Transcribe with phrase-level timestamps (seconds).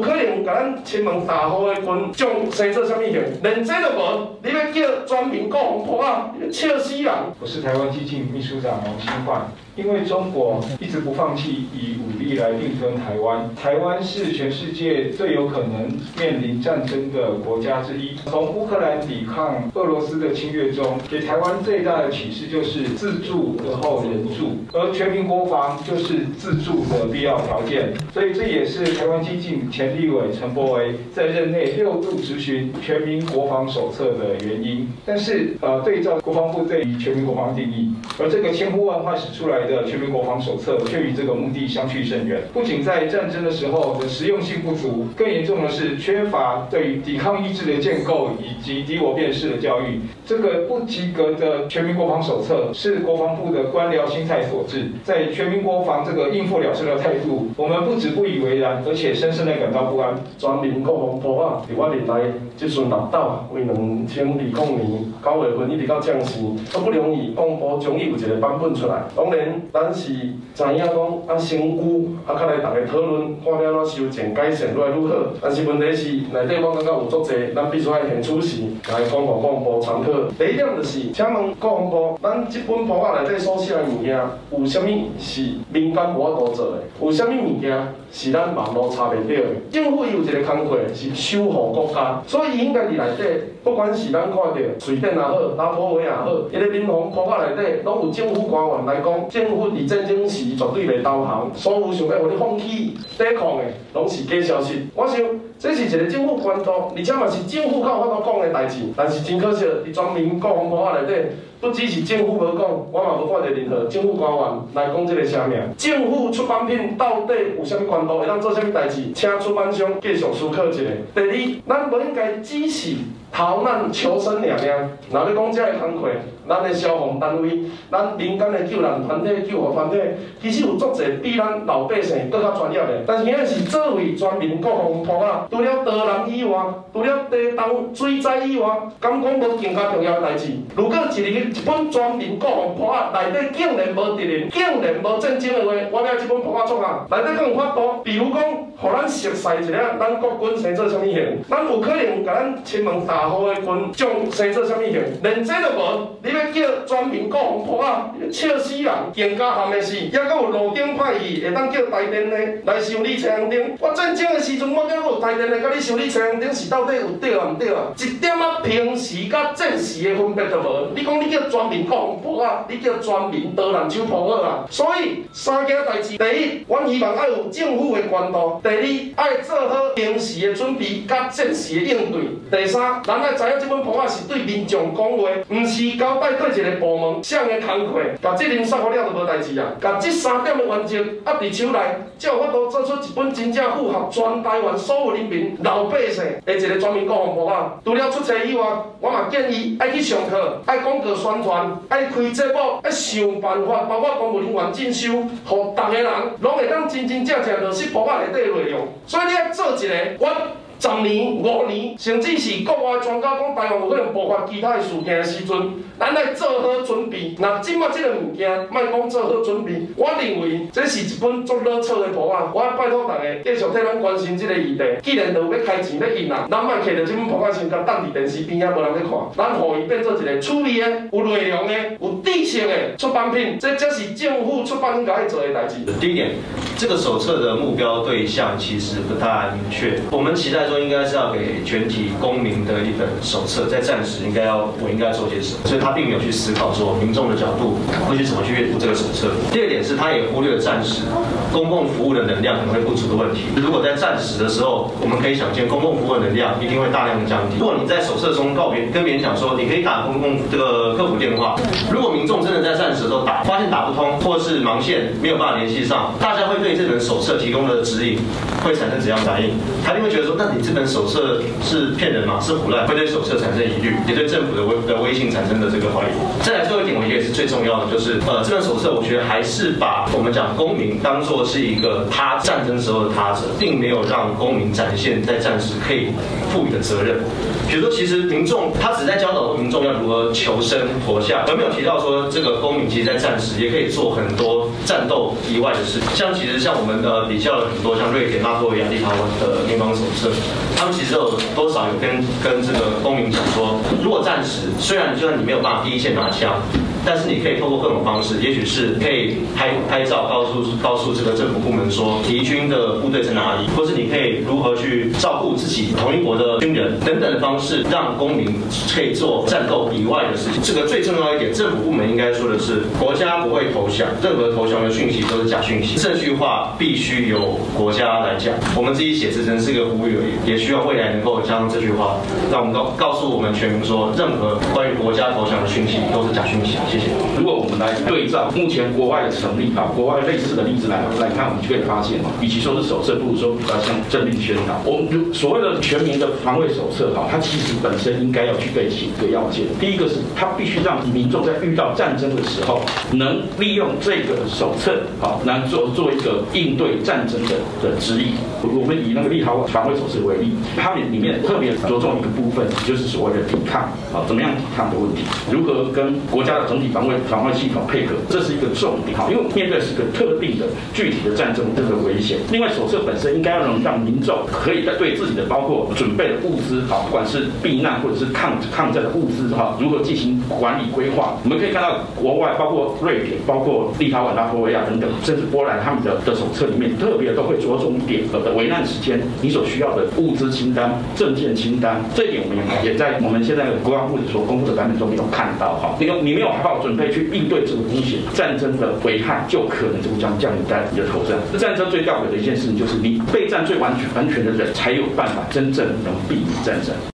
[0.00, 3.22] 有可能甲咱亲民大户的军将生做啥物型？
[3.42, 7.12] 连这都无，你要叫全民国防部啊，笑死人！
[7.38, 9.42] 我是台湾基进秘书长王新焕。
[9.76, 15.88] 因为中国一直不放弃以武力来并吞台湾，台湾是全世界最有可能
[16.18, 18.16] 面临战争的国家之一。
[18.26, 27.92] 从乌克兰抵抗俄罗斯的侵略中，给台湾最大的启示就是自助而后人助，而全民国防就是自助的必要条件。
[28.12, 34.88] 所以这也是台湾基进前立委陈柏惟在任内六度执询全民国防手册的原因。
[35.06, 39.80] 但是，呃，对照国防部对于全民国防定义，而这个千呼万唤始出来的。
[39.90, 50.00] 全民国防手册却与这个目的相去甚远，不仅在战争的时候的实用性不足，更严重的是缺乏对于抵抗意志的建构以及敌我辨识的教育。
[50.24, 60.14] 这个不及格的全民国防手册是国防部的官僚心态所致，在全民国防这个应付了事的态度，我们不止不以为然，而且深深的感到不安。
[60.38, 62.14] 全民国防部啊，伫我年代
[62.56, 64.52] 即阵纳豆为两千二零年
[65.24, 66.38] 九月份一直到将士，
[66.72, 69.49] 都不容易公布终于有一个版本出来，当然。
[69.72, 70.12] 咱是
[70.54, 75.14] 知影讲啊，身躯啊，较来大个讨论，看了咱修正改善愈来愈好。
[75.40, 78.62] 但是问题是内底我感觉有足侪，咱必须爱现出时
[78.92, 80.10] 来讲互广播参考。
[80.38, 84.18] 第一点就是，请问国防部，咱即本簿仔内底所写的物件，
[84.50, 86.82] 有啥物是民间无法度做的？
[87.00, 87.70] 有啥物物件
[88.12, 89.42] 是咱网络查袂到的？
[89.70, 93.24] 政府有一个工作是守护国家，所以伊应该伫内底，
[93.62, 104.88] 不管是咱看到水电也好，拉破维也好，伊个民防簿仔内底拢有政府官员来讲，政府伫战争时绝对袂投降，所有想要互你放弃抵抗的，拢是假消息。
[104.94, 105.20] 我想
[105.58, 108.80] 这是一个政府关注，而且嘛是政府较有法度讲的代志。
[108.96, 111.28] 但是真可惜，伫全民国防簿仔内底，
[111.60, 115.58] 不只是政府无讲，我嘛无看到任何政府官员来讲这个声明。
[115.76, 119.12] 政府出版品到底有啥物关度，会当做啥物代志？
[119.14, 120.80] 请出版商继续思考一下。
[121.14, 122.96] 第二，咱不应该只是
[123.32, 124.88] 逃难求生尔尔。
[125.10, 126.08] 若要讲这个工课，
[126.48, 127.60] 咱的消防单位、
[127.90, 129.96] 咱民间的救难团体、救护团体，
[130.42, 133.04] 其实有足侪比咱老百姓更加专业的。
[133.06, 136.58] 但是现在是作为全民国防部啊，除了导览以外，
[136.92, 138.66] 除了地动水灾以外，
[138.98, 140.48] 敢讲无更加重要的代志。
[140.74, 148.02] 如果一日一本全民国防部啊，内底竟然无敌人，竟然无战争的话，我要这本簿仔创啊，内底更有法度。
[148.02, 148.42] 比如讲，
[148.80, 151.38] 互咱熟悉一下，咱国军生做啥物型？
[151.50, 155.02] 咱有可能甲咱亲门大号的军将生做啥物型？
[155.22, 158.94] 连这都无，你要叫全民国防部啊，笑死人！
[159.14, 163.76] 更加惨的是，抑阁有路顶派系会当叫台电的来修理车辆灯。
[163.80, 167.48] 我战争的时阵，我阁有台电的甲你修理车辆灯，是到底有对啊？
[167.54, 167.92] 毋对啊？
[167.98, 170.88] 一点仔平时甲战时的分别都无。
[170.94, 174.64] 你讲你叫全民国防部啊，你叫全民刀人手簿仔啊。
[174.70, 178.76] 所以三件代志，第一，阮希望爱有政府的关注；第
[179.16, 182.20] 二，爱做好平时的准备甲战时的应对；
[182.56, 189.72] 第三，咱爱知影这本簿仔是对民众讲话，毋是交代对一个部门啥个工课，甲责任煞好了就无代志啊。
[189.80, 191.80] 甲这三点的原则压伫手内，
[192.16, 197.54] 才有法度做出一本真正符合全台湾所有人民老百姓的一个全民国防簿仔。
[197.84, 198.64] 除了出差以外，
[199.00, 208.88] 我嘛建议爱去上课，爱广告宣传，爱开节目，爱想办法，包括公务人员进修，互逐个人拢会当真真正正落实簿仔内底内容。
[209.06, 210.59] 所以你要做一个我。
[210.80, 217.34] 十年、五年，甚至是国外专家讲台湾有可能爆发其他的事件的时阵，咱来做好准备。
[217.38, 222.34] 那今麦这个物件，莫讲做好准备，我认为这是一本足老册的簿仔。
[222.54, 224.82] 我拜托大家继续替咱关心这个议题。
[225.02, 229.12] 既然都要开钱要印啊，咱莫摕着这本簿仔先甲当伫电视边啊，无人去看。
[229.36, 235.76] 咱互伊变做一个趣味的、有内容的、有知识的出版品，这才是政府出版应该做的代志。
[236.00, 236.30] 第一点，
[236.78, 240.00] 这个手册的目标对象其实不太明确。
[240.10, 240.69] 我们期待。
[240.70, 247.76] 说应该是要给全体公民的一本手册，在战时应该要我应该做些什么，所以他并没有去思考说民众的角度
[248.08, 249.34] 会去怎么去阅读这个手册。
[249.50, 251.02] 第二点是，他也忽略了战时
[251.52, 253.50] 公共服务的能量可能会不足的问题。
[253.56, 257.58] 如果在战时的时候，我们可以想见公共服务的能量一定会大量的降低。
[257.58, 261.56] 如果你在手册中告别跟别人讲说你可以打公共这个客服电话，
[261.90, 268.20] 如果民众真的在战时的时候打发现打不通，或是盲线没有办法联系上，大家会对这本手册提供的指引
[268.62, 269.50] 会产生怎样反应？
[269.84, 270.59] 他一定会觉得说，那你。
[270.62, 272.38] 这本手册是骗人吗？
[272.40, 272.86] 是唬烂？
[272.86, 276.44] 会对手册产生疑虑，也对政府的威的威信产生的这个怀疑。
[276.44, 286.08] 再来最后一点，我觉得也是最重要的，就是呃，这本手册我觉得还是把我们讲公民当做是一个他战争时候的他者，并没有让公民展现在战时可以
[286.52, 287.18] 赋予的责任。
[287.68, 296.00] 比如说，其实民众他只在教导民众要如何求生活下，而没有提到说这个公民其实在战时也可以做很多战斗以外的事。
[296.14, 300.30] 像其实像我们呃比较了很多像瑞典、拉脱维亚、立陶宛的联邦手册，
[300.76, 306.60] 他们其实有多少有跟跟这个公民讲说，如果战时虽然就算你没有办法第一线拿枪。
[307.02, 318.54] 但是你可以透过各种方式，也许是可以拍拍照，告诉告诉这个政府部门说敌军的部队在哪里，或是你可以如何去照顾自己同一国的军人等等的方式，让公民
[318.94, 320.60] 可以做战斗以外的事情。
[320.62, 328.52] 这个最重要一点，政府部门应该说的是，国家不会投降，任何投降的讯息都是假讯息，这句话必须由国家来讲。
[328.76, 332.16] 我们自己写字真是一个呼吁而已，也需要未来能够将这句话，
[332.50, 336.78] 让我们告告诉我们全民说，任何关于国家投降的讯息都是假讯息。
[336.88, 337.06] 谢谢。
[337.36, 344.80] 如果我们来对照目前国外的成立啊，国外类似的例子来来看，我们就可以发现啊，与其说是手册，不如说比较像政令宣导。
[344.84, 349.64] 我们所谓的全民的防卫手册哈，它其实本身应该要具备几个要件。
[349.78, 352.80] 第一个是它必须让民众在遇到战争的时候，
[353.12, 358.34] 能利用这个手册好，来做做一个应对战争的的指引。
[358.62, 363.82] 我们以那个立陶宛防卫手册为例，它里里面特别着重一个部分，就是所谓的抵抗
[364.12, 372.38] 啊，怎么样抵抗的问题，如何跟国家的整体防卫防卫系统配合，这是一个重点哈，因为面对是个特定的具体的战争这个危险。
[372.50, 381.36] 另外，手册本身应该要能让民众可以在对自己的包括准备的物资哈，不管是避难或者是抗抗战的物资哈，如何进行管理规划。
[381.44, 392.00] 我们可以看到国外包括瑞典、包括立陶宛、拉脱维亚等等，甚至波兰他们的的手册里面特别都会着重一点的危难时间你所需要的物资清单、证件清单。
[392.14, 395.96] 这一点我们也也在我们现在的国防部所公布的版本中没有看到哈。
[395.98, 401.38] 你有你没有好好准备去应对这个风险，战争的危害就可能就将降临在你的头上。
[401.52, 406.94] 这战争最吊诡的一件事情就是，你备战最完全完全的人，才有办法真正能避免战争。